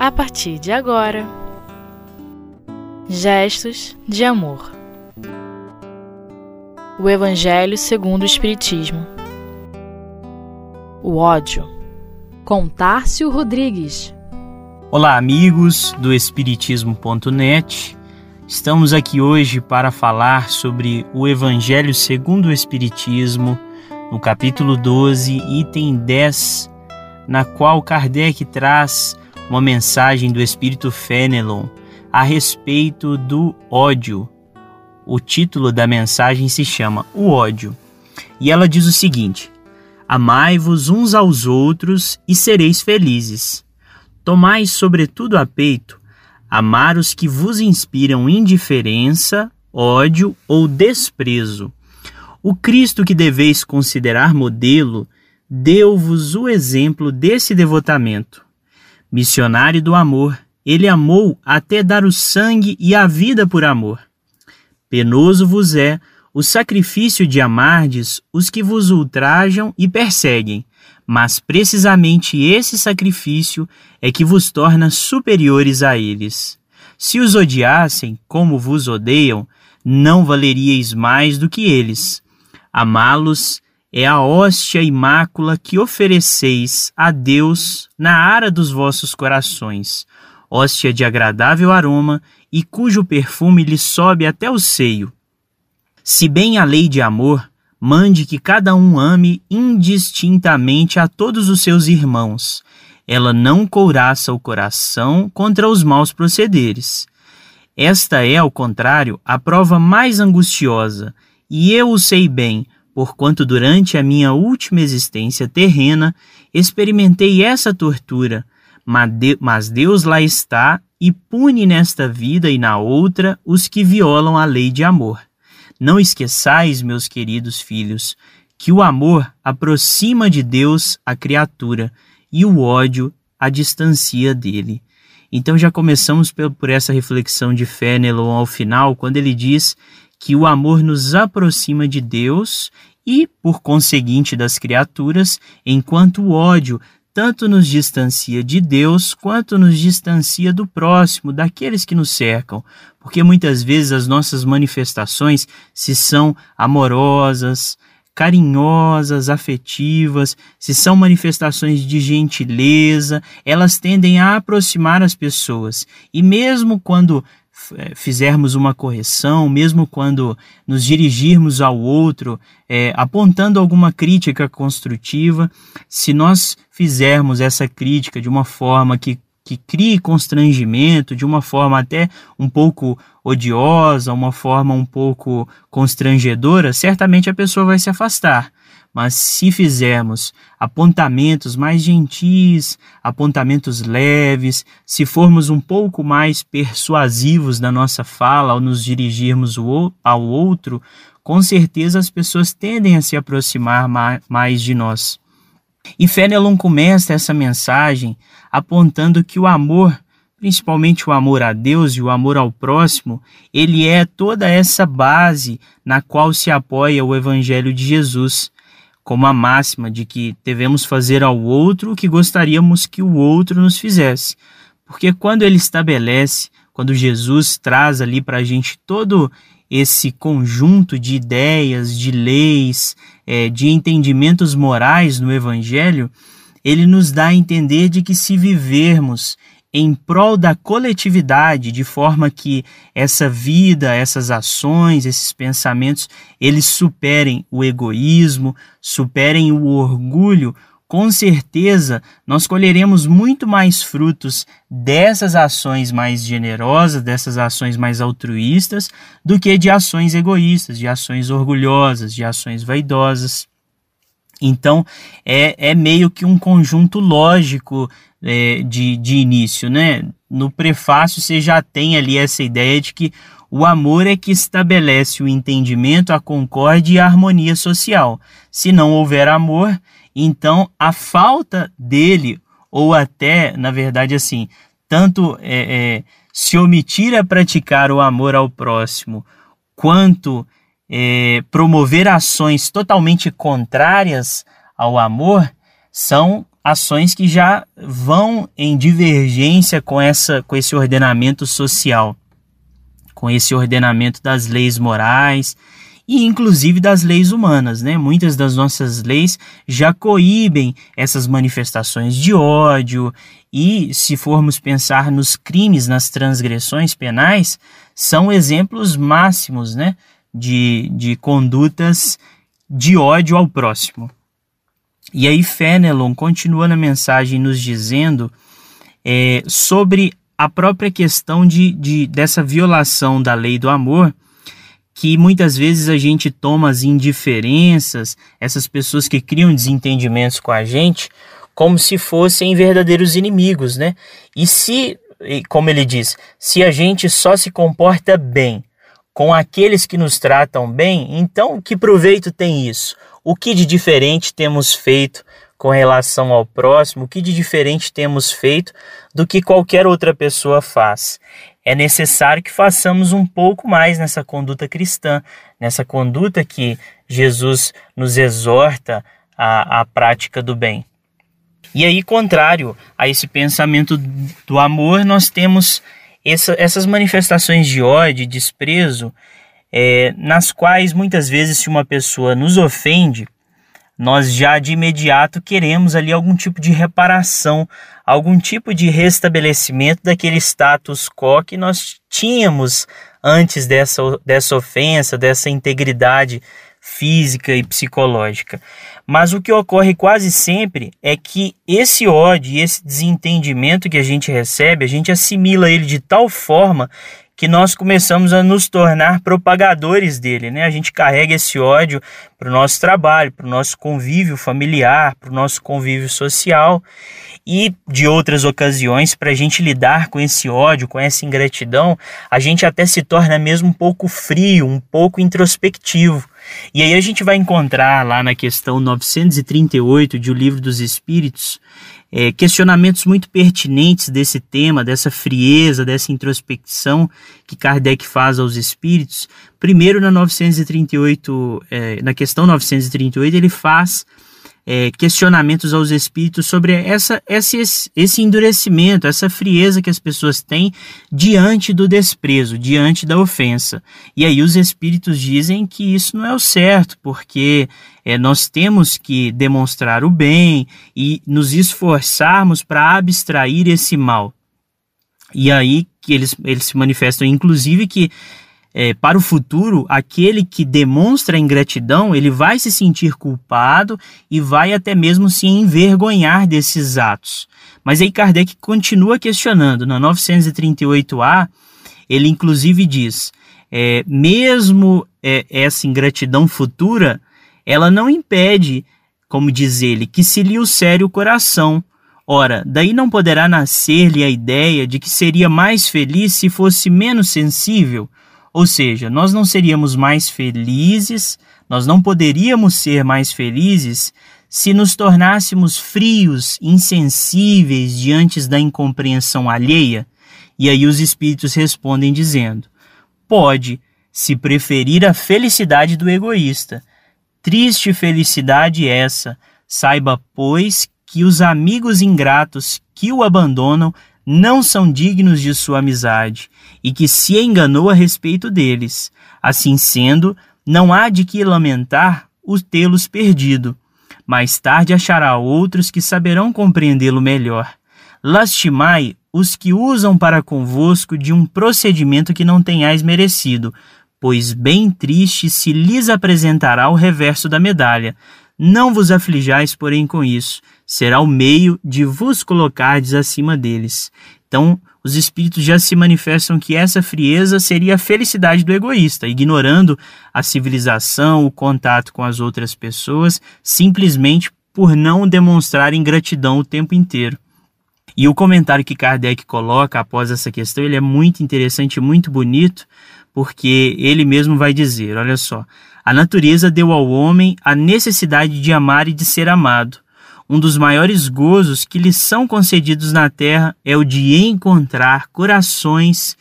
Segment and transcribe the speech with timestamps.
[0.00, 1.26] a partir de agora.
[3.06, 4.72] Gestos de amor.
[6.98, 9.06] O Evangelho segundo o Espiritismo.
[11.02, 11.68] O ódio.
[12.46, 14.14] Com Tárcio Rodrigues.
[14.90, 17.94] Olá, amigos do Espiritismo.net.
[18.48, 23.58] Estamos aqui hoje para falar sobre o Evangelho segundo o Espiritismo,
[24.10, 26.70] no capítulo 12, item 10,
[27.28, 31.66] na qual Kardec traz uma mensagem do Espírito Fenelon
[32.12, 34.28] a respeito do ódio.
[35.04, 37.76] O título da mensagem se chama O ódio.
[38.40, 39.50] E ela diz o seguinte:
[40.08, 43.64] Amai-vos uns aos outros e sereis felizes.
[44.24, 46.00] Tomai sobretudo a peito
[46.48, 51.72] amar os que vos inspiram indiferença, ódio ou desprezo.
[52.42, 55.08] O Cristo que deveis considerar modelo
[55.48, 58.49] deu-vos o exemplo desse devotamento.
[59.10, 64.00] Missionário do amor, ele amou até dar o sangue e a vida por amor.
[64.88, 65.98] Penoso vos é
[66.32, 70.64] o sacrifício de amardes os que vos ultrajam e perseguem,
[71.04, 73.68] mas precisamente esse sacrifício
[74.00, 76.56] é que vos torna superiores a eles.
[76.96, 79.46] Se os odiassem como vos odeiam,
[79.84, 82.22] não valeríeis mais do que eles.
[82.72, 83.60] Amá-los
[83.92, 90.06] é a hóstia e mácula que ofereceis a Deus na ara dos vossos corações,
[90.50, 95.12] hóstia de agradável aroma e cujo perfume lhe sobe até o seio.
[96.04, 101.62] Se bem a lei de amor mande que cada um ame indistintamente a todos os
[101.62, 102.62] seus irmãos.
[103.08, 107.06] Ela não couraça o coração contra os maus procederes.
[107.74, 111.14] Esta é, ao contrário, a prova mais angustiosa,
[111.48, 112.66] e eu o sei bem,
[113.00, 116.14] porquanto durante a minha última existência terrena
[116.52, 118.44] experimentei essa tortura,
[118.84, 124.44] mas Deus lá está e pune nesta vida e na outra os que violam a
[124.44, 125.18] lei de amor.
[125.80, 128.18] Não esqueçais, meus queridos filhos,
[128.58, 131.90] que o amor aproxima de Deus a criatura
[132.30, 134.82] e o ódio a distancia dele.
[135.32, 139.74] Então já começamos por essa reflexão de Fenelon ao final, quando ele diz
[140.22, 142.70] que o amor nos aproxima de Deus
[143.06, 146.80] e, por conseguinte, das criaturas, enquanto o ódio
[147.12, 152.64] tanto nos distancia de Deus quanto nos distancia do próximo, daqueles que nos cercam,
[153.00, 157.76] porque muitas vezes as nossas manifestações, se são amorosas,
[158.14, 165.86] carinhosas, afetivas, se são manifestações de gentileza, elas tendem a aproximar as pessoas.
[166.12, 167.24] E mesmo quando
[167.94, 175.50] fizermos uma correção, mesmo quando nos dirigirmos ao outro, é, apontando alguma crítica construtiva,
[175.88, 181.78] se nós fizermos essa crítica de uma forma que, que crie constrangimento, de uma forma
[181.78, 182.08] até
[182.38, 188.50] um pouco odiosa, uma forma um pouco constrangedora, certamente a pessoa vai se afastar.
[188.92, 197.70] Mas se fizermos apontamentos mais gentis, apontamentos leves, se formos um pouco mais persuasivos na
[197.70, 199.56] nossa fala ao nos dirigirmos
[200.02, 200.82] ao outro,
[201.22, 203.88] com certeza as pessoas tendem a se aproximar
[204.28, 205.20] mais de nós.
[205.98, 208.16] E Fenelon começa essa mensagem
[208.50, 209.98] apontando que o amor,
[210.36, 213.22] principalmente o amor a Deus e o amor ao próximo,
[213.54, 218.50] ele é toda essa base na qual se apoia o Evangelho de Jesus
[219.10, 223.60] como a máxima de que devemos fazer ao outro o que gostaríamos que o outro
[223.60, 224.36] nos fizesse.
[224.86, 229.28] Porque quando ele estabelece, quando Jesus traz ali para a gente todo
[229.68, 232.94] esse conjunto de ideias, de leis,
[233.26, 236.08] é, de entendimentos morais no Evangelho,
[236.62, 239.36] ele nos dá a entender de que se vivermos
[239.72, 242.64] em prol da coletividade, de forma que
[242.94, 246.08] essa vida, essas ações, esses pensamentos,
[246.40, 250.54] eles superem o egoísmo, superem o orgulho,
[250.88, 258.90] com certeza nós colheremos muito mais frutos dessas ações mais generosas, dessas ações mais altruístas,
[259.24, 263.46] do que de ações egoístas, de ações orgulhosas, de ações vaidosas.
[264.42, 264.84] Então,
[265.24, 267.88] é, é meio que um conjunto lógico
[268.22, 270.02] é, de, de início, né?
[270.28, 273.12] No prefácio você já tem ali essa ideia de que
[273.50, 278.20] o amor é que estabelece o entendimento, a concórdia e a harmonia social.
[278.50, 279.80] Se não houver amor,
[280.14, 282.40] então a falta dele,
[282.70, 284.48] ou até, na verdade, assim,
[284.88, 289.26] tanto é, é, se omitir a praticar o amor ao próximo,
[289.74, 290.46] quanto
[290.88, 294.44] é, promover ações totalmente contrárias
[294.76, 295.50] ao amor,
[295.90, 302.16] são ações que já vão em divergência com, essa, com esse ordenamento social,
[303.14, 305.56] com esse ordenamento das leis morais
[306.06, 307.96] e inclusive das leis humanas, né?
[307.96, 313.14] Muitas das nossas leis já coíbem essas manifestações de ódio
[313.52, 317.58] e se formos pensar nos crimes, nas transgressões penais,
[317.94, 319.96] são exemplos máximos, né,
[320.34, 322.18] de, de condutas
[322.68, 324.10] de ódio ao próximo.
[325.12, 328.30] E aí Fenelon continua na mensagem nos dizendo
[329.04, 334.14] é, sobre a própria questão de, de, dessa violação da lei do amor,
[334.94, 340.64] que muitas vezes a gente toma as indiferenças, essas pessoas que criam desentendimentos com a
[340.64, 341.08] gente,
[341.54, 343.94] como se fossem verdadeiros inimigos, né?
[344.34, 344.98] E se,
[345.48, 348.64] como ele diz, se a gente só se comporta bem
[349.12, 352.96] com aqueles que nos tratam bem, então que proveito tem isso?
[353.22, 355.24] O que de diferente temos feito
[355.58, 357.04] com relação ao próximo?
[357.04, 358.72] O que de diferente temos feito
[359.14, 361.20] do que qualquer outra pessoa faz?
[361.64, 365.22] É necessário que façamos um pouco mais nessa conduta cristã,
[365.60, 369.04] nessa conduta que Jesus nos exorta
[369.36, 370.84] à, à prática do bem.
[371.74, 373.96] E aí, contrário a esse pensamento
[374.46, 375.82] do amor, nós temos
[376.24, 379.14] essa, essas manifestações de ódio, de desprezo,
[379.72, 383.26] é, nas quais muitas vezes, se uma pessoa nos ofende,
[383.96, 387.68] nós já de imediato queremos ali algum tipo de reparação,
[388.04, 392.86] algum tipo de restabelecimento daquele status quo que nós tínhamos
[393.22, 396.40] antes dessa, dessa ofensa, dessa integridade
[396.80, 398.60] física e psicológica.
[399.06, 404.32] Mas o que ocorre quase sempre é que esse ódio esse desentendimento que a gente
[404.32, 406.88] recebe, a gente assimila ele de tal forma
[407.40, 410.62] que nós começamos a nos tornar propagadores dele, né?
[410.62, 411.98] A gente carrega esse ódio
[412.38, 416.84] para o nosso trabalho, para o nosso convívio familiar, para o nosso convívio social
[417.46, 421.98] e de outras ocasiões para a gente lidar com esse ódio, com essa ingratidão,
[422.30, 426.28] a gente até se torna mesmo um pouco frio, um pouco introspectivo.
[426.74, 431.60] E aí a gente vai encontrar lá na questão 938 de O Livro dos Espíritos
[432.12, 437.08] é, questionamentos muito pertinentes desse tema, dessa frieza, dessa introspecção
[437.46, 439.28] que Kardec faz aos espíritos.
[439.60, 444.04] Primeiro, na 938, é, na questão 938, ele faz
[444.72, 447.60] é, questionamentos aos espíritos sobre essa, esse,
[447.96, 450.72] esse endurecimento, essa frieza que as pessoas têm
[451.10, 453.82] diante do desprezo, diante da ofensa.
[454.16, 457.68] E aí os espíritos dizem que isso não é o certo, porque
[458.04, 464.32] é, nós temos que demonstrar o bem e nos esforçarmos para abstrair esse mal.
[465.34, 468.08] E aí que eles, eles se manifestam, inclusive, que
[468.72, 473.98] é, para o futuro, aquele que demonstra ingratidão, ele vai se sentir culpado
[474.30, 477.48] e vai até mesmo se envergonhar desses atos.
[477.82, 479.86] Mas aí Kardec continua questionando.
[479.86, 481.48] Na 938A,
[482.08, 483.32] ele inclusive diz:
[483.72, 487.20] é, mesmo é, essa ingratidão futura,
[487.66, 488.84] ela não impede,
[489.28, 491.82] como diz ele, que se lhe o coração.
[492.24, 497.28] Ora, daí não poderá nascer-lhe a ideia de que seria mais feliz se fosse menos
[497.30, 498.08] sensível
[498.52, 501.38] ou seja, nós não seríamos mais felizes,
[501.68, 504.12] nós não poderíamos ser mais felizes
[504.48, 510.04] se nos tornássemos frios, insensíveis diante da incompreensão alheia?
[510.58, 512.68] E aí os espíritos respondem dizendo:
[513.28, 513.80] pode,
[514.12, 516.82] se preferir a felicidade do egoísta.
[517.40, 525.40] Triste felicidade essa, saiba, pois, que os amigos ingratos que o abandonam não são dignos
[525.40, 526.50] de sua amizade
[526.82, 529.10] e que se enganou a respeito deles.
[529.42, 530.36] Assim sendo,
[530.66, 533.76] não há de que lamentar o tê-los perdido.
[534.26, 537.74] Mais tarde achará outros que saberão compreendê-lo melhor.
[538.22, 543.72] Lastimai os que usam para convosco de um procedimento que não tenhais merecido,
[544.20, 548.14] pois bem triste se lhes apresentará o reverso da medalha.
[548.62, 554.12] Não vos aflijais, porém, com isso, será o meio de vos colocardes acima deles.
[554.46, 559.98] Então, os espíritos já se manifestam que essa frieza seria a felicidade do egoísta, ignorando
[560.30, 566.94] a civilização, o contato com as outras pessoas, simplesmente por não demonstrar ingratidão o tempo
[566.94, 567.38] inteiro.
[568.14, 572.86] E o comentário que Kardec coloca após essa questão, ele é muito interessante, muito bonito,
[573.32, 575.64] porque ele mesmo vai dizer, olha só,
[576.10, 579.98] a natureza deu ao homem a necessidade de amar e de ser amado.
[580.48, 586.36] Um dos maiores gozos que lhe são concedidos na terra é o de encontrar corações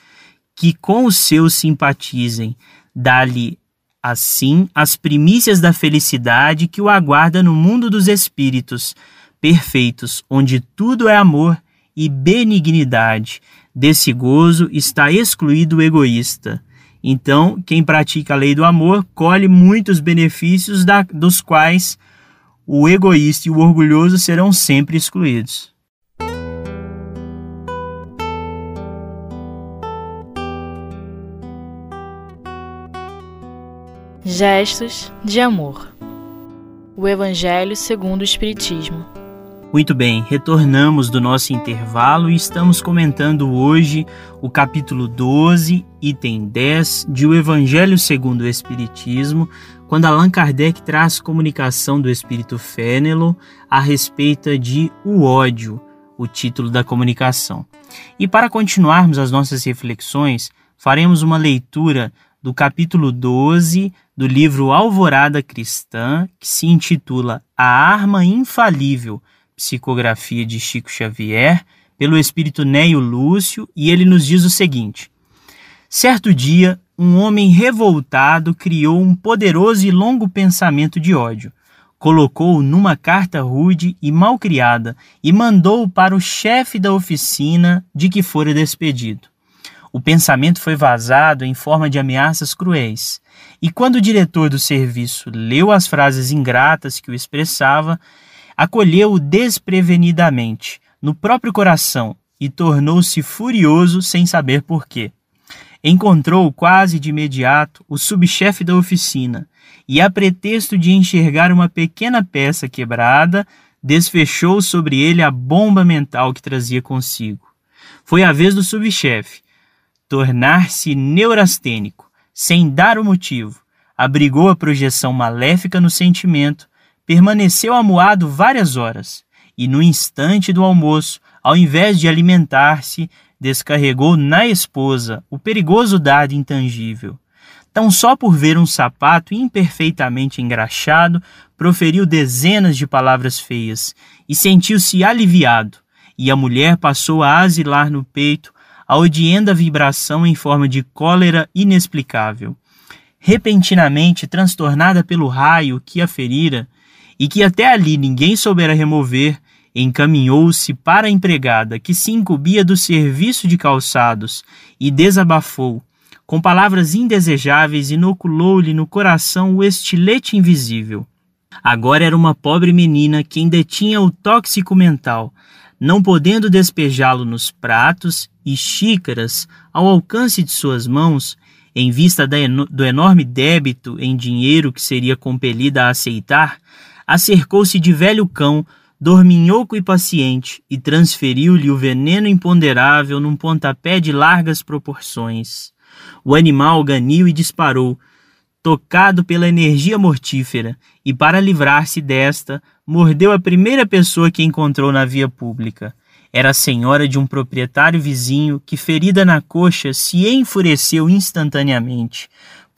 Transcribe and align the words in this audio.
que 0.56 0.74
com 0.74 1.06
os 1.06 1.18
seus 1.18 1.54
simpatizem. 1.54 2.58
Dá-lhe, 2.96 3.60
assim, 4.02 4.68
as 4.74 4.96
primícias 4.96 5.62
da 5.62 5.72
felicidade 5.72 6.68
que 6.68 6.82
o 6.82 6.90
aguarda 6.90 7.44
no 7.44 7.54
mundo 7.54 7.92
dos 7.92 8.08
espíritos. 8.08 8.96
perfeitos, 9.40 10.24
onde 10.28 10.62
tudo 10.62 11.08
é 11.08 11.16
amor 11.16 11.62
e 11.96 12.10
benignidade. 12.10 13.40
Desse 13.76 14.12
gozo 14.14 14.68
está 14.72 15.12
excluído 15.12 15.78
o 15.78 15.82
egoísta. 15.84 16.60
Então, 17.04 17.62
quem 17.66 17.84
pratica 17.84 18.34
a 18.34 18.38
lei 18.38 18.54
do 18.54 18.66
amor 18.66 19.06
colhe 19.16 19.48
muitos 19.48 20.00
benefícios 20.00 20.84
da, 20.84 21.04
dos 21.04 21.42
quais 21.42 21.98
o 22.68 22.88
egoísta 22.88 23.48
e 23.48 23.52
o 23.52 23.60
orgulhoso 23.60 24.18
serão 24.18 24.52
sempre 24.52 24.98
excluídos. 24.98 25.74
Gestos 34.24 35.12
de 35.24 35.40
amor. 35.40 35.96
O 36.96 37.08
Evangelho 37.08 37.76
segundo 37.76 38.22
o 38.22 38.26
Espiritismo. 38.26 39.19
Muito 39.72 39.94
bem, 39.94 40.26
retornamos 40.28 41.12
do 41.12 41.22
nosso 41.22 41.54
intervalo 41.54 42.32
e 42.32 42.36
estamos 42.36 42.82
comentando 42.82 43.52
hoje 43.52 44.04
o 44.42 44.50
capítulo 44.50 45.08
12, 45.08 45.86
item 46.02 46.48
10 46.48 47.06
de 47.08 47.28
O 47.28 47.36
Evangelho 47.36 47.96
segundo 47.96 48.42
o 48.42 48.48
Espiritismo, 48.48 49.48
quando 49.88 50.06
Allan 50.06 50.32
Kardec 50.32 50.82
traz 50.82 51.20
comunicação 51.20 52.02
do 52.02 52.10
Espírito 52.10 52.58
Fênelon 52.58 53.36
a 53.70 53.80
respeito 53.80 54.58
de 54.58 54.92
o 55.06 55.22
ódio, 55.22 55.80
o 56.18 56.26
título 56.26 56.72
da 56.72 56.84
comunicação. 56.84 57.64
E 58.18 58.28
para 58.28 58.50
continuarmos 58.50 59.20
as 59.20 59.30
nossas 59.30 59.64
reflexões, 59.66 60.50
faremos 60.76 61.22
uma 61.22 61.38
leitura 61.38 62.12
do 62.42 62.56
capítulo 62.56 63.12
12 63.12 63.94
do 64.18 64.26
livro 64.26 64.72
Alvorada 64.72 65.44
Cristã, 65.44 66.28
que 66.40 66.48
se 66.48 66.66
intitula 66.66 67.44
A 67.56 67.66
Arma 67.66 68.26
Infalível 68.26 69.22
psicografia 69.60 70.46
de 70.46 70.58
Chico 70.58 70.90
Xavier, 70.90 71.66
pelo 71.98 72.18
espírito 72.18 72.64
Neio 72.64 72.98
Lúcio, 72.98 73.68
e 73.76 73.92
ele 73.92 74.06
nos 74.06 74.26
diz 74.26 74.46
o 74.46 74.50
seguinte: 74.50 75.12
Certo 75.90 76.34
dia, 76.34 76.80
um 76.98 77.18
homem 77.18 77.50
revoltado 77.50 78.56
criou 78.56 79.02
um 79.02 79.14
poderoso 79.14 79.86
e 79.86 79.92
longo 79.92 80.30
pensamento 80.30 80.98
de 80.98 81.14
ódio. 81.14 81.52
Colocou-o 81.98 82.64
numa 82.64 82.96
carta 82.96 83.42
rude 83.42 83.98
e 84.02 84.14
mal 84.14 84.40
criada 84.40 84.96
e 85.22 85.34
mandou-o 85.34 85.90
para 85.90 86.16
o 86.16 86.22
chefe 86.22 86.80
da 86.80 86.94
oficina 86.94 87.86
de 87.94 88.08
que 88.08 88.24
fora 88.24 88.54
despedido. 88.54 89.28
O 89.92 90.00
pensamento 90.00 90.62
foi 90.62 90.78
vazado 90.78 91.44
em 91.44 91.54
forma 91.54 91.90
de 91.90 92.00
ameaças 92.00 92.54
cruéis, 92.54 93.20
e 93.62 93.70
quando 93.70 93.96
o 93.96 94.02
diretor 94.02 94.50
do 94.50 94.60
serviço 94.60 95.30
leu 95.34 95.70
as 95.70 95.86
frases 95.86 96.32
ingratas 96.32 97.02
que 97.02 97.12
o 97.12 97.14
expressava, 97.14 98.00
acolheu-o 98.60 99.18
desprevenidamente 99.18 100.82
no 101.02 101.16
próprio 101.16 101.54
coração 101.54 102.14
e 102.38 102.50
tornou-se 102.50 103.22
furioso 103.22 104.02
sem 104.02 104.26
saber 104.26 104.64
por 104.64 104.86
quê. 104.86 105.14
Encontrou 105.82 106.52
quase 106.52 107.00
de 107.00 107.10
imediato 107.10 107.86
o 107.88 107.98
subchefe 107.98 108.66
da 108.66 108.76
oficina 108.76 109.48
e, 109.88 110.02
a 110.02 110.10
pretexto 110.10 110.78
de 110.78 110.92
enxergar 110.92 111.54
uma 111.54 111.70
pequena 111.70 112.22
peça 112.22 112.68
quebrada, 112.68 113.48
desfechou 113.82 114.62
sobre 114.62 115.00
ele 115.00 115.22
a 115.22 115.32
bomba 115.32 115.86
mental 115.86 116.34
que 116.34 116.42
trazia 116.42 116.82
consigo. 116.82 117.48
Foi 118.04 118.24
a 118.24 118.34
vez 118.34 118.54
do 118.56 118.62
subchefe 118.62 119.40
tornar-se 120.10 120.96
neurastênico, 120.96 122.12
sem 122.34 122.70
dar 122.70 122.98
o 122.98 123.06
motivo, 123.06 123.62
abrigou 123.96 124.50
a 124.50 124.56
projeção 124.56 125.14
maléfica 125.14 125.80
no 125.80 125.90
sentimento 125.90 126.69
permaneceu 127.10 127.74
amuado 127.74 128.30
várias 128.30 128.78
horas 128.78 129.24
e, 129.58 129.68
no 129.68 129.82
instante 129.82 130.54
do 130.54 130.64
almoço, 130.64 131.20
ao 131.42 131.58
invés 131.58 132.00
de 132.00 132.08
alimentar-se, 132.08 133.10
descarregou 133.42 134.16
na 134.16 134.46
esposa 134.46 135.24
o 135.28 135.40
perigoso 135.40 135.98
dado 135.98 136.34
intangível. 136.34 137.18
Tão 137.74 137.90
só 137.90 138.16
por 138.16 138.36
ver 138.36 138.60
um 138.60 138.66
sapato 138.68 139.34
imperfeitamente 139.34 140.40
engraxado, 140.40 141.20
proferiu 141.58 142.06
dezenas 142.06 142.78
de 142.78 142.86
palavras 142.86 143.40
feias 143.40 143.96
e 144.28 144.36
sentiu-se 144.36 145.04
aliviado, 145.04 145.80
e 146.16 146.30
a 146.30 146.36
mulher 146.36 146.78
passou 146.78 147.24
a 147.24 147.40
asilar 147.40 147.90
no 147.90 148.04
peito 148.04 148.54
a 148.88 148.96
odienda 148.96 149.52
vibração 149.52 150.28
em 150.28 150.36
forma 150.36 150.70
de 150.70 150.84
cólera 150.84 151.50
inexplicável. 151.56 152.56
Repentinamente 153.18 154.28
transtornada 154.28 155.04
pelo 155.04 155.28
raio 155.28 155.82
que 155.84 156.04
a 156.04 156.08
ferira, 156.08 156.68
e 157.20 157.28
que 157.28 157.44
até 157.44 157.72
ali 157.72 157.98
ninguém 157.98 158.36
soubera 158.36 158.74
remover, 158.74 159.38
encaminhou-se 159.76 160.74
para 160.74 161.08
a 161.08 161.10
empregada 161.10 161.78
que 161.78 161.94
se 161.94 162.12
incumbia 162.12 162.64
do 162.64 162.78
serviço 162.78 163.48
de 163.48 163.58
calçados 163.58 164.44
e 164.80 164.90
desabafou. 164.90 165.84
Com 166.26 166.40
palavras 166.40 166.96
indesejáveis, 166.96 167.92
inoculou-lhe 167.92 168.74
no 168.74 168.88
coração 168.88 169.58
o 169.58 169.64
estilete 169.64 170.38
invisível. 170.38 171.06
Agora 171.64 172.06
era 172.06 172.16
uma 172.16 172.36
pobre 172.36 172.72
menina 172.72 173.24
quem 173.24 173.50
detinha 173.50 174.00
o 174.00 174.12
tóxico 174.12 174.76
mental, 174.76 175.34
não 175.80 176.02
podendo 176.02 176.50
despejá-lo 176.50 177.26
nos 177.26 177.52
pratos 177.52 178.30
e 178.46 178.56
xícaras 178.56 179.48
ao 179.74 179.88
alcance 179.88 180.44
de 180.44 180.52
suas 180.52 180.88
mãos, 180.88 181.38
em 181.76 181.92
vista 181.92 182.28
do 182.28 182.86
enorme 182.86 183.24
débito 183.24 183.98
em 184.00 184.16
dinheiro 184.16 184.72
que 184.72 184.82
seria 184.82 185.16
compelida 185.16 185.86
a 185.86 185.90
aceitar, 185.90 186.58
acercou-se 187.10 187.80
de 187.80 187.92
velho 187.92 188.28
cão, 188.28 188.64
dorminhoco 189.02 189.76
e 189.76 189.82
paciente, 189.82 190.62
e 190.70 190.78
transferiu-lhe 190.78 191.72
o 191.72 191.76
veneno 191.76 192.28
imponderável 192.28 193.20
num 193.20 193.36
pontapé 193.36 194.00
de 194.00 194.12
largas 194.12 194.62
proporções. 194.62 195.74
O 196.24 196.36
animal 196.36 196.84
ganiu 196.84 197.28
e 197.28 197.34
disparou, 197.34 197.98
tocado 198.62 199.24
pela 199.24 199.50
energia 199.50 199.98
mortífera, 199.98 200.78
e 201.04 201.12
para 201.12 201.40
livrar-se 201.40 202.00
desta, 202.00 202.62
mordeu 202.86 203.32
a 203.32 203.40
primeira 203.40 203.88
pessoa 203.88 204.30
que 204.30 204.44
encontrou 204.44 204.92
na 204.92 205.04
via 205.04 205.28
pública. 205.28 205.96
Era 206.32 206.52
a 206.52 206.54
senhora 206.54 207.08
de 207.08 207.18
um 207.18 207.26
proprietário 207.26 208.00
vizinho 208.00 208.62
que, 208.64 208.78
ferida 208.78 209.26
na 209.26 209.42
coxa, 209.42 209.94
se 209.96 210.30
enfureceu 210.30 211.10
instantaneamente, 211.10 212.30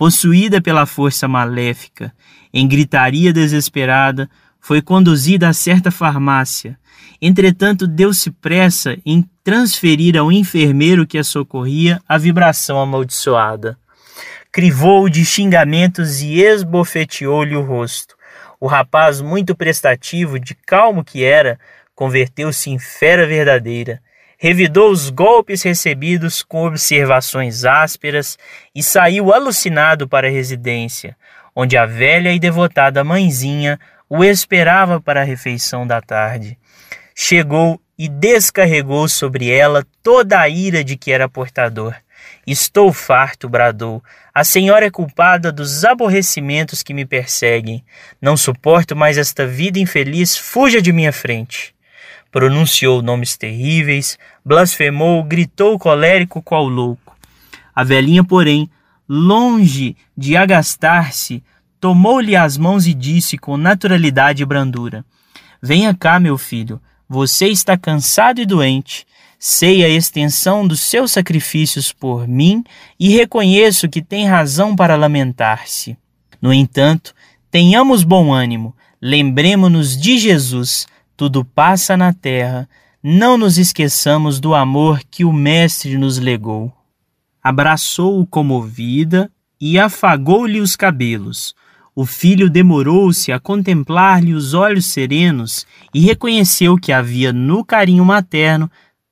possuída 0.01 0.59
pela 0.59 0.87
força 0.87 1.27
maléfica, 1.27 2.11
em 2.51 2.67
gritaria 2.67 3.31
desesperada, 3.31 4.27
foi 4.59 4.81
conduzida 4.81 5.47
a 5.47 5.53
certa 5.53 5.91
farmácia. 5.91 6.75
Entretanto, 7.21 7.85
deu-se 7.85 8.31
pressa 8.31 8.97
em 9.05 9.23
transferir 9.43 10.17
ao 10.17 10.31
enfermeiro 10.31 11.05
que 11.05 11.19
a 11.19 11.23
socorria 11.23 12.01
a 12.09 12.17
vibração 12.17 12.81
amaldiçoada. 12.81 13.77
Crivou-o 14.51 15.07
de 15.07 15.23
xingamentos 15.23 16.19
e 16.19 16.41
esbofeteou-lhe 16.41 17.55
o 17.55 17.61
rosto. 17.61 18.15
O 18.59 18.65
rapaz, 18.65 19.21
muito 19.21 19.53
prestativo, 19.53 20.39
de 20.39 20.55
calmo 20.55 21.03
que 21.03 21.23
era, 21.23 21.59
converteu-se 21.93 22.71
em 22.71 22.79
fera 22.79 23.27
verdadeira 23.27 24.01
revidou 24.43 24.89
os 24.89 25.11
golpes 25.11 25.61
recebidos 25.61 26.41
com 26.41 26.65
observações 26.65 27.63
ásperas 27.63 28.39
e 28.73 28.81
saiu 28.81 29.31
alucinado 29.31 30.07
para 30.07 30.27
a 30.27 30.31
residência, 30.31 31.15
onde 31.55 31.77
a 31.77 31.85
velha 31.85 32.33
e 32.33 32.39
devotada 32.39 33.03
mãezinha 33.03 33.79
o 34.09 34.23
esperava 34.23 34.99
para 34.99 35.21
a 35.21 35.23
refeição 35.23 35.85
da 35.85 36.01
tarde. 36.01 36.57
Chegou 37.13 37.79
e 37.95 38.09
descarregou 38.09 39.07
sobre 39.07 39.51
ela 39.51 39.85
toda 40.01 40.39
a 40.39 40.49
ira 40.49 40.83
de 40.83 40.97
que 40.97 41.11
era 41.11 41.29
portador. 41.29 41.93
Estou 42.45 42.91
farto, 42.91 43.47
bradou. 43.47 44.03
A 44.33 44.43
senhora 44.43 44.87
é 44.87 44.89
culpada 44.89 45.51
dos 45.51 45.85
aborrecimentos 45.85 46.81
que 46.81 46.95
me 46.95 47.05
perseguem. 47.05 47.85
Não 48.19 48.35
suporto 48.35 48.95
mais 48.95 49.19
esta 49.19 49.45
vida 49.45 49.77
infeliz. 49.77 50.35
Fuja 50.35 50.81
de 50.81 50.91
minha 50.91 51.13
frente 51.13 51.75
pronunciou 52.31 53.01
nomes 53.01 53.35
terríveis, 53.35 54.17
blasfemou, 54.43 55.23
gritou 55.23 55.77
colérico 55.77 56.41
qual 56.41 56.67
louco. 56.67 57.15
A 57.75 57.83
velhinha, 57.83 58.23
porém, 58.23 58.69
longe 59.07 59.95
de 60.17 60.37
agastar-se, 60.37 61.43
tomou-lhe 61.79 62.35
as 62.35 62.57
mãos 62.57 62.87
e 62.87 62.93
disse 62.93 63.37
com 63.37 63.57
naturalidade 63.57 64.41
e 64.41 64.45
brandura: 64.45 65.03
Venha 65.61 65.93
cá, 65.93 66.19
meu 66.19 66.37
filho, 66.37 66.81
você 67.09 67.47
está 67.47 67.77
cansado 67.77 68.39
e 68.39 68.45
doente. 68.45 69.05
Sei 69.37 69.83
a 69.83 69.89
extensão 69.89 70.67
dos 70.67 70.81
seus 70.81 71.11
sacrifícios 71.11 71.91
por 71.91 72.27
mim 72.27 72.63
e 72.99 73.09
reconheço 73.09 73.89
que 73.89 74.01
tem 74.01 74.27
razão 74.27 74.75
para 74.75 74.95
lamentar-se. 74.95 75.97
No 76.39 76.53
entanto, 76.53 77.13
tenhamos 77.49 78.03
bom 78.03 78.31
ânimo, 78.31 78.75
lembremos-nos 79.01 79.99
de 79.99 80.19
Jesus, 80.19 80.85
tudo 81.21 81.45
passa 81.45 81.95
na 81.95 82.11
terra, 82.11 82.67
não 83.03 83.37
nos 83.37 83.59
esqueçamos 83.59 84.39
do 84.39 84.55
amor 84.55 85.01
que 85.11 85.23
o 85.23 85.31
Mestre 85.31 85.95
nos 85.95 86.17
legou. 86.17 86.73
Abraçou-o 87.43 88.25
comovida 88.25 89.31
e 89.59 89.77
afagou-lhe 89.77 90.59
os 90.59 90.75
cabelos. 90.75 91.53
o 91.93 92.07
filho 92.07 92.49
demorou-se 92.49 93.31
a 93.31 93.39
contemplar-lhe 93.39 94.33
os 94.33 94.55
olhos 94.55 94.87
serenos 94.87 95.67
e 95.93 95.99
reconheceu 95.99 96.75
que 96.75 96.91
havia 96.91 97.31
no 97.31 97.63
carinho 97.63 98.03
materno 98.03 98.67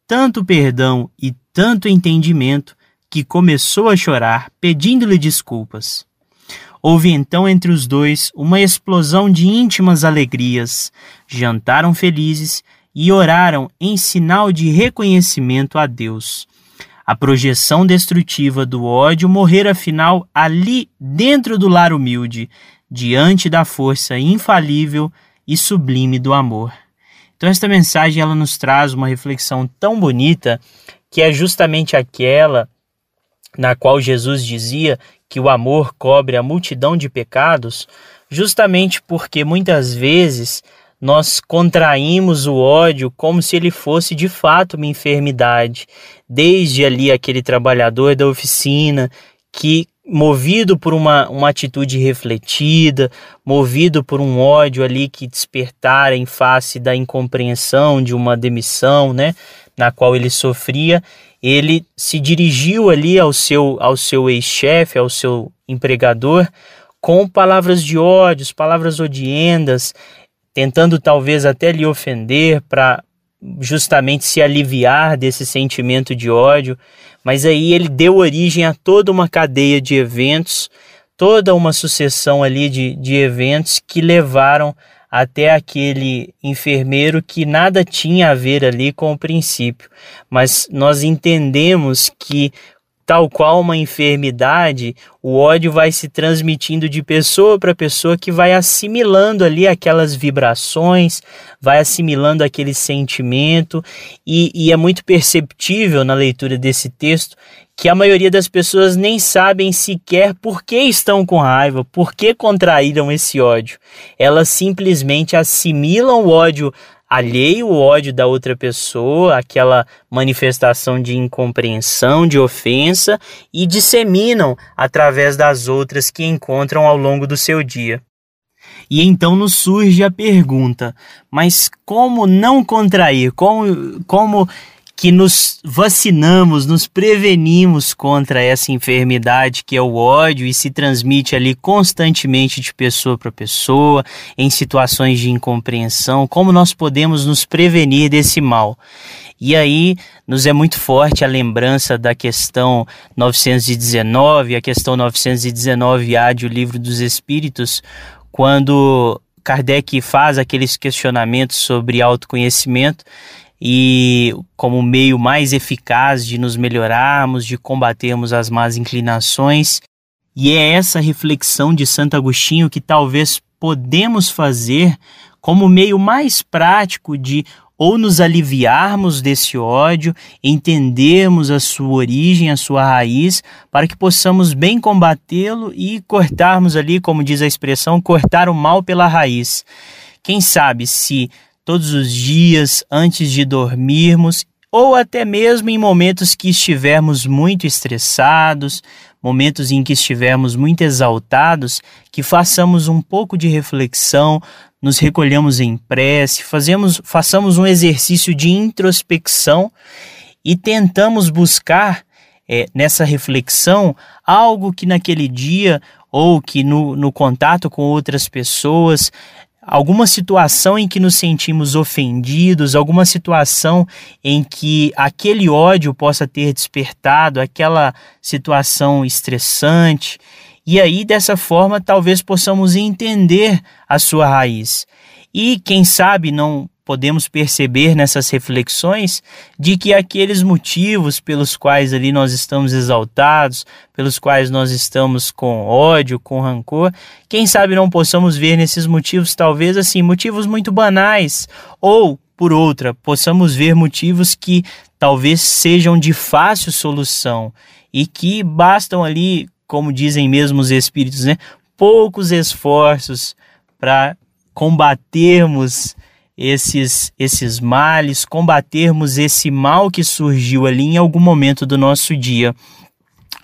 tanto 0.08 0.44
perdão 0.44 1.12
e 1.22 1.36
tanto 1.54 1.88
entendimento 1.88 2.76
que 3.08 3.24
começou 3.24 3.88
a 3.88 3.96
chorar, 3.96 4.52
pedindo-lhe 4.60 5.20
desculpas. 5.20 6.09
Houve 6.82 7.10
então 7.10 7.48
entre 7.48 7.72
os 7.72 7.86
dois 7.86 8.32
uma 8.34 8.62
explosão 8.62 9.30
de 9.30 9.48
íntimas 9.48 10.04
alegrias. 10.04 10.92
Jantaram 11.28 11.94
felizes 11.94 12.64
e 12.96 13.12
oraram 13.12 13.70
em 13.80 13.98
sinal 13.98 14.52
de 14.52 14.70
reconhecimento 14.70 15.78
a 15.78 15.86
Deus. 15.86 16.48
A 17.06 17.16
projeção 17.16 17.86
destrutiva 17.86 18.66
do 18.66 18.86
ódio 18.86 19.28
morrera 19.28 19.72
afinal 19.72 20.28
ali 20.34 20.90
dentro 21.00 21.58
do 21.58 21.68
lar 21.68 21.92
humilde, 21.92 22.50
diante 22.90 23.50
da 23.50 23.66
força 23.66 24.18
infalível 24.18 25.12
e 25.48 25.58
sublime 25.58 26.20
do 26.20 26.34
amor. 26.34 26.72
Então 27.36 27.50
esta 27.50 27.68
mensagem 27.68 28.22
ela 28.22 28.36
nos 28.36 28.58
traz 28.58 28.94
uma 28.94 29.08
reflexão 29.08 29.68
tão 29.80 30.00
bonita 30.00 30.60
que 31.10 31.22
é 31.22 31.32
justamente 31.34 31.96
aquela 31.96 32.70
na 33.58 33.76
qual 33.76 34.00
Jesus 34.00 34.46
dizia 34.46 35.00
que 35.30 35.40
o 35.40 35.48
amor 35.48 35.94
cobre 35.98 36.36
a 36.36 36.44
multidão 36.44 36.98
de 36.98 37.08
pecados, 37.08 37.88
justamente 38.30 39.02
porque 39.02 39.46
muitas 39.46 39.94
vezes 39.94 40.64
nós 41.00 41.40
contraímos 41.40 42.46
o 42.46 42.56
ódio 42.56 43.12
como 43.16 43.42
se 43.42 43.56
ele 43.56 43.72
fosse 43.72 44.14
de 44.14 44.28
fato 44.28 44.76
uma 44.76 44.86
enfermidade. 44.86 45.88
Desde 46.28 46.84
ali 46.84 47.12
aquele 47.12 47.42
trabalhador 47.42 48.16
da 48.16 48.28
oficina 48.28 49.10
que, 49.52 49.88
movido 50.06 50.78
por 50.78 50.94
uma, 50.94 51.30
uma 51.30 51.50
atitude 51.50 51.98
refletida, 51.98 53.10
movido 53.46 54.04
por 54.04 54.20
um 54.20 54.40
ódio 54.40 54.84
ali 54.84 55.08
que 55.08 55.28
despertara 55.28 56.16
em 56.16 56.26
face 56.26 56.80
da 56.80 56.96
incompreensão 56.96 58.02
de 58.02 58.14
uma 58.14 58.36
demissão, 58.36 59.14
né, 59.14 59.34
na 59.78 59.92
qual 59.92 60.16
ele 60.16 60.30
sofria, 60.30 61.02
ele 61.42 61.86
se 61.96 62.20
dirigiu 62.20 62.90
ali 62.90 63.20
ao 63.20 63.32
seu, 63.32 63.78
ao 63.80 63.96
seu 63.96 64.30
ex-chefe, 64.30 64.98
ao 64.98 65.10
seu 65.10 65.52
empregador, 65.68 66.48
com 67.02 67.28
palavras 67.28 67.84
de 67.84 67.98
ódio, 67.98 68.46
palavras 68.56 69.00
odiendas, 69.00 69.94
tentando 70.54 71.00
talvez 71.00 71.46
até 71.46 71.72
lhe 71.72 71.86
ofender 71.86 72.62
para 72.68 73.02
justamente 73.62 74.26
se 74.26 74.42
aliviar 74.42 75.16
desse 75.16 75.46
sentimento 75.46 76.14
de 76.14 76.30
ódio, 76.30 76.78
mas 77.24 77.46
aí 77.46 77.74
ele 77.74 77.88
deu 77.88 78.18
origem 78.18 78.66
a 78.66 78.74
toda 78.74 79.12
uma 79.12 79.30
cadeia 79.30 79.80
de 79.80 79.96
eventos, 79.96 80.70
toda 81.16 81.56
uma 81.56 81.72
sucessão 81.72 82.44
ali 82.44 82.70
de, 82.70 82.96
de 82.96 83.16
eventos 83.16 83.82
que 83.86 84.02
levaram 84.02 84.76
até 85.10 85.52
aquele 85.52 86.34
enfermeiro 86.44 87.22
que 87.24 87.46
nada 87.46 87.84
tinha 87.84 88.32
a 88.32 88.36
ver 88.36 88.64
ali 88.64 88.94
com 88.94 89.12
o 89.12 89.18
princípio, 89.18 89.90
mas 90.30 90.68
nós 90.72 91.04
entendemos 91.04 92.12
que 92.20 92.52
tal 93.10 93.28
qual 93.28 93.62
uma 93.62 93.76
enfermidade, 93.76 94.96
o 95.20 95.36
ódio 95.36 95.72
vai 95.72 95.92
se 95.92 96.08
transmitindo 96.08 96.88
de 96.88 97.02
pessoa 97.02 97.58
para 97.58 97.74
pessoa 97.74 98.16
que 98.16 98.32
vai 98.32 98.54
assimilando 98.54 99.44
ali 99.44 99.68
aquelas 99.68 100.14
vibrações, 100.14 101.20
vai 101.60 101.80
assimilando 101.80 102.44
aquele 102.44 102.72
sentimento, 102.72 103.84
e, 104.28 104.52
e 104.54 104.72
é 104.72 104.78
muito 104.78 105.04
perceptível 105.04 106.04
na 106.04 106.14
leitura 106.14 106.56
desse 106.56 106.88
texto 106.88 107.36
que 107.80 107.88
a 107.88 107.96
maioria 107.96 108.30
das 108.30 108.50
pessoas 108.50 108.98
nem 108.98 109.18
sabem 109.20 109.72
sequer 109.72 110.34
por 110.34 110.64
que 110.64 110.76
estão 110.76 111.26
com 111.26 111.40
raiva, 111.40 111.86
por 111.86 112.14
que 112.14 112.34
contraíram 112.34 113.10
esse 113.10 113.40
ódio. 113.40 113.80
Elas 114.18 114.50
simplesmente 114.50 115.38
assimilam 115.38 116.26
o 116.26 116.30
ódio 116.30 116.74
alheio 117.10 117.68
o 117.68 117.80
ódio 117.80 118.14
da 118.14 118.28
outra 118.28 118.56
pessoa, 118.56 119.38
aquela 119.38 119.88
manifestação 120.12 121.02
de 121.02 121.18
incompreensão, 121.18 122.28
de 122.28 122.38
ofensa 122.38 123.18
e 123.52 123.66
disseminam 123.66 124.58
através 124.76 125.38
das 125.38 125.70
outras 125.70 126.12
que 126.12 126.26
encontram 126.26 126.86
ao 126.86 126.98
longo 126.98 127.26
do 127.26 127.38
seu 127.38 127.64
dia. 127.64 128.02
E 128.90 129.02
então 129.02 129.38
nos 129.38 129.56
surge 129.56 130.04
a 130.04 130.12
pergunta: 130.12 130.94
mas 131.32 131.72
como 131.86 132.28
não 132.28 132.64
contrair? 132.64 133.32
Como, 133.32 134.04
como 134.06 134.48
que 135.00 135.14
nos 135.14 135.62
vacinamos, 135.64 136.66
nos 136.66 136.86
prevenimos 136.86 137.94
contra 137.94 138.44
essa 138.44 138.70
enfermidade 138.70 139.64
que 139.64 139.78
é 139.78 139.82
o 139.82 139.96
ódio 139.96 140.46
e 140.46 140.54
se 140.54 140.70
transmite 140.70 141.38
ali 141.38 141.56
constantemente 141.56 142.60
de 142.60 142.74
pessoa 142.74 143.18
para 143.18 143.32
pessoa, 143.32 144.04
em 144.38 144.50
situações 144.50 145.18
de 145.18 145.30
incompreensão, 145.30 146.28
como 146.28 146.52
nós 146.52 146.74
podemos 146.74 147.26
nos 147.26 147.46
prevenir 147.46 148.10
desse 148.10 148.42
mal? 148.42 148.78
E 149.40 149.56
aí 149.56 149.96
nos 150.28 150.46
é 150.46 150.52
muito 150.52 150.78
forte 150.78 151.24
a 151.24 151.28
lembrança 151.30 151.98
da 151.98 152.14
questão 152.14 152.86
919, 153.16 154.58
a 154.58 154.62
questão 154.62 154.98
919A 154.98 156.34
de 156.34 156.46
O 156.46 156.50
Livro 156.50 156.78
dos 156.78 157.00
Espíritos, 157.00 157.82
quando 158.34 159.22
Kardec 159.46 160.02
faz 160.02 160.38
aqueles 160.38 160.76
questionamentos 160.76 161.56
sobre 161.56 162.02
autoconhecimento 162.02 163.06
e 163.62 164.34
como 164.56 164.82
meio 164.82 165.20
mais 165.20 165.54
eficaz 165.54 166.26
de 166.26 166.38
nos 166.38 166.56
melhorarmos, 166.56 167.46
de 167.46 167.58
combatermos 167.58 168.32
as 168.32 168.50
más 168.50 168.78
inclinações. 168.78 169.82
E 170.36 170.52
é 170.52 170.72
essa 170.72 171.00
reflexão 171.00 171.74
de 171.74 171.86
Santo 171.86 172.16
Agostinho 172.16 172.70
que 172.70 172.80
talvez 172.80 173.42
podemos 173.60 174.30
fazer 174.30 174.96
como 175.42 175.68
meio 175.68 176.00
mais 176.00 176.42
prático 176.42 177.18
de 177.18 177.46
ou 177.78 177.98
nos 177.98 178.20
aliviarmos 178.20 179.22
desse 179.22 179.58
ódio, 179.58 180.14
entendermos 180.44 181.50
a 181.50 181.62
sua 181.62 181.94
origem, 181.94 182.52
a 182.52 182.58
sua 182.58 182.84
raiz, 182.84 183.42
para 183.72 183.88
que 183.88 183.96
possamos 183.96 184.54
bem 184.54 184.82
combatê-lo 184.82 185.72
e 185.74 186.02
cortarmos 186.02 186.76
ali, 186.76 187.00
como 187.00 187.24
diz 187.24 187.42
a 187.42 187.48
expressão, 187.48 188.02
cortar 188.02 188.50
o 188.50 188.54
mal 188.54 188.84
pela 188.84 189.08
raiz. 189.08 189.64
Quem 190.22 190.42
sabe 190.42 190.86
se 190.86 191.32
todos 191.66 191.94
os 191.94 192.12
dias 192.12 192.84
antes 192.92 193.32
de 193.32 193.46
dormirmos 193.46 194.46
ou 194.72 194.94
até 194.94 195.26
mesmo 195.26 195.70
em 195.70 195.78
momentos 195.78 196.36
que 196.36 196.50
estivermos 196.50 197.26
muito 197.26 197.66
estressados, 197.66 198.84
momentos 199.22 199.72
em 199.72 199.84
que 199.84 199.94
estivermos 199.94 200.56
muito 200.56 200.82
exaltados, 200.82 201.82
que 202.12 202.22
façamos 202.22 202.88
um 202.88 203.02
pouco 203.02 203.38
de 203.38 203.48
reflexão, 203.48 204.40
nos 204.82 205.00
recolhamos 205.00 205.60
em 205.60 205.76
prece, 205.76 206.44
fazemos, 206.44 207.02
façamos 207.04 207.58
um 207.58 207.66
exercício 207.66 208.34
de 208.34 208.50
introspecção 208.50 209.72
e 210.46 210.56
tentamos 210.56 211.30
buscar 211.30 212.04
é, 212.48 212.66
nessa 212.74 213.04
reflexão 213.04 213.96
algo 214.26 214.72
que 214.72 214.86
naquele 214.86 215.28
dia 215.28 215.82
ou 216.12 216.42
que 216.42 216.64
no, 216.64 216.96
no 216.96 217.12
contato 217.12 217.70
com 217.70 217.82
outras 217.84 218.30
pessoas 218.30 219.12
alguma 219.70 220.08
situação 220.08 220.80
em 220.80 220.88
que 220.88 221.00
nos 221.00 221.14
sentimos 221.14 221.76
ofendidos, 221.76 222.76
alguma 222.76 223.06
situação 223.06 223.88
em 224.24 224.44
que 224.44 224.92
aquele 224.98 225.48
ódio 225.48 225.94
possa 225.94 226.28
ter 226.28 226.52
despertado, 226.54 227.40
aquela 227.40 227.94
situação 228.20 229.06
estressante. 229.06 230.18
E 230.66 230.82
aí, 230.82 231.06
dessa 231.06 231.38
forma, 231.38 231.80
talvez 231.80 232.22
possamos 232.22 232.76
entender 232.76 233.62
a 233.88 234.00
sua 234.00 234.28
raiz. 234.28 234.88
E, 235.32 235.60
quem 235.60 235.86
sabe, 235.86 236.32
não 236.32 236.68
podemos 236.90 237.28
perceber 237.28 237.94
nessas 237.94 238.32
reflexões 238.32 239.22
de 239.60 239.78
que 239.78 239.94
aqueles 239.94 240.42
motivos 240.42 241.20
pelos 241.20 241.56
quais 241.56 241.94
ali 241.94 242.12
nós 242.12 242.34
estamos 242.34 242.74
exaltados, 242.74 243.64
pelos 243.96 244.18
quais 244.18 244.50
nós 244.50 244.72
estamos 244.72 245.30
com 245.30 245.68
ódio, 245.68 246.20
com 246.20 246.42
rancor, 246.42 246.92
quem 247.30 247.46
sabe 247.46 247.76
não 247.76 247.92
possamos 247.92 248.36
ver 248.36 248.58
nesses 248.58 248.88
motivos 248.88 249.36
talvez 249.36 249.78
assim 249.78 250.02
motivos 250.02 250.48
muito 250.48 250.72
banais. 250.72 251.48
Ou 251.80 252.20
por 252.36 252.52
outra, 252.52 252.92
possamos 252.92 253.54
ver 253.54 253.76
motivos 253.76 254.34
que 254.34 254.64
talvez 254.98 255.42
sejam 255.42 255.96
de 255.96 256.12
fácil 256.12 256.72
solução 256.72 257.54
e 257.94 258.08
que 258.08 258.42
bastam 258.42 259.04
ali, 259.04 259.48
como 259.68 259.94
dizem 259.94 260.28
mesmo 260.28 260.60
os 260.60 260.72
espíritos, 260.72 261.26
né, 261.26 261.38
poucos 261.78 262.32
esforços 262.32 263.36
para 263.78 264.18
combatermos 264.56 265.96
esses, 266.42 267.12
esses 267.20 267.60
males, 267.60 268.24
combatermos 268.24 269.18
esse 269.18 269.52
mal 269.52 269.92
que 269.92 270.06
surgiu 270.06 270.66
ali 270.66 270.84
em 270.84 270.96
algum 270.96 271.20
momento 271.20 271.66
do 271.66 271.78
nosso 271.78 272.16
dia. 272.16 272.56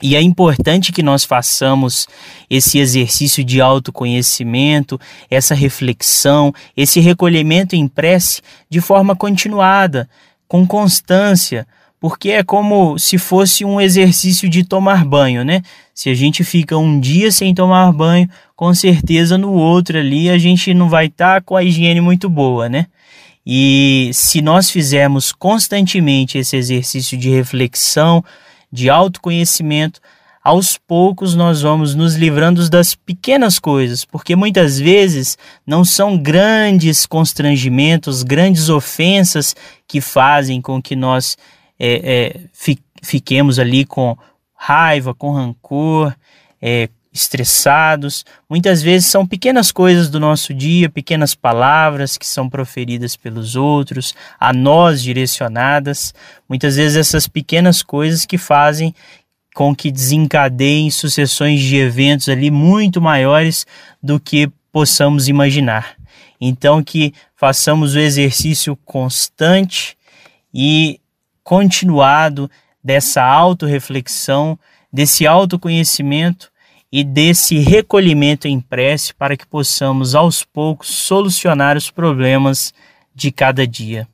E 0.01 0.15
é 0.15 0.21
importante 0.21 0.93
que 0.93 1.03
nós 1.03 1.25
façamos 1.25 2.07
esse 2.49 2.79
exercício 2.79 3.43
de 3.43 3.59
autoconhecimento, 3.59 4.97
essa 5.29 5.53
reflexão, 5.53 6.53
esse 6.75 7.01
recolhimento 7.01 7.75
em 7.75 7.85
prece 7.85 8.41
de 8.69 8.79
forma 8.79 9.13
continuada, 9.13 10.09
com 10.47 10.65
constância, 10.65 11.67
porque 12.07 12.29
é 12.29 12.43
como 12.43 12.99
se 12.99 13.17
fosse 13.17 13.65
um 13.65 13.81
exercício 13.81 14.47
de 14.47 14.63
tomar 14.63 15.03
banho, 15.03 15.43
né? 15.43 15.63
Se 15.91 16.07
a 16.07 16.13
gente 16.13 16.43
fica 16.43 16.77
um 16.77 16.99
dia 16.99 17.31
sem 17.31 17.51
tomar 17.51 17.91
banho, 17.91 18.29
com 18.55 18.71
certeza 18.75 19.39
no 19.39 19.51
outro 19.51 19.97
ali 19.97 20.29
a 20.29 20.37
gente 20.37 20.71
não 20.71 20.87
vai 20.87 21.07
estar 21.07 21.33
tá 21.33 21.41
com 21.41 21.55
a 21.57 21.63
higiene 21.63 21.99
muito 21.99 22.29
boa, 22.29 22.69
né? 22.69 22.85
E 23.43 24.11
se 24.13 24.39
nós 24.39 24.69
fizermos 24.69 25.31
constantemente 25.31 26.37
esse 26.37 26.55
exercício 26.55 27.17
de 27.17 27.31
reflexão, 27.31 28.23
de 28.71 28.87
autoconhecimento, 28.87 29.99
aos 30.43 30.77
poucos 30.77 31.33
nós 31.33 31.63
vamos 31.63 31.95
nos 31.95 32.13
livrando 32.13 32.69
das 32.69 32.93
pequenas 32.93 33.57
coisas, 33.57 34.05
porque 34.05 34.35
muitas 34.35 34.79
vezes 34.79 35.39
não 35.65 35.83
são 35.83 36.15
grandes 36.15 37.07
constrangimentos, 37.07 38.21
grandes 38.21 38.69
ofensas 38.69 39.55
que 39.87 39.99
fazem 39.99 40.61
com 40.61 40.79
que 40.79 40.95
nós 40.95 41.35
é, 41.79 42.35
é, 42.35 42.41
fiquemos 43.01 43.59
ali 43.59 43.85
com 43.85 44.17
raiva, 44.53 45.13
com 45.13 45.31
rancor, 45.31 46.15
é, 46.61 46.89
estressados. 47.13 48.25
Muitas 48.49 48.81
vezes 48.81 49.07
são 49.07 49.25
pequenas 49.25 49.71
coisas 49.71 50.09
do 50.09 50.19
nosso 50.19 50.53
dia, 50.53 50.89
pequenas 50.89 51.33
palavras 51.33 52.17
que 52.17 52.27
são 52.27 52.49
proferidas 52.49 53.15
pelos 53.15 53.55
outros, 53.55 54.13
a 54.37 54.51
nós 54.51 55.01
direcionadas. 55.01 56.13
Muitas 56.47 56.75
vezes 56.75 56.97
essas 56.97 57.27
pequenas 57.27 57.81
coisas 57.81 58.25
que 58.25 58.37
fazem 58.37 58.93
com 59.55 59.73
que 59.73 59.89
desencadeiem 59.89 60.91
sucessões 60.91 61.61
de 61.61 61.77
eventos 61.77 62.27
ali 62.27 62.51
muito 62.51 63.01
maiores 63.01 63.65
do 64.03 64.19
que 64.19 64.51
possamos 64.69 65.29
imaginar. 65.29 65.95
Então 66.41 66.83
que 66.83 67.13
façamos 67.33 67.95
o 67.95 67.99
exercício 67.99 68.75
constante 68.83 69.97
e 70.53 70.99
continuado 71.45 72.49
dessa 72.83 73.23
autorreflexão, 73.23 74.57
desse 74.91 75.27
autoconhecimento 75.27 76.51
e 76.91 77.03
desse 77.03 77.59
recolhimento 77.59 78.47
em 78.47 78.59
prece 78.59 79.13
para 79.13 79.37
que 79.37 79.45
possamos 79.45 80.15
aos 80.15 80.43
poucos 80.43 80.87
solucionar 80.89 81.77
os 81.77 81.91
problemas 81.91 82.73
de 83.13 83.31
cada 83.31 83.67
dia. 83.67 84.07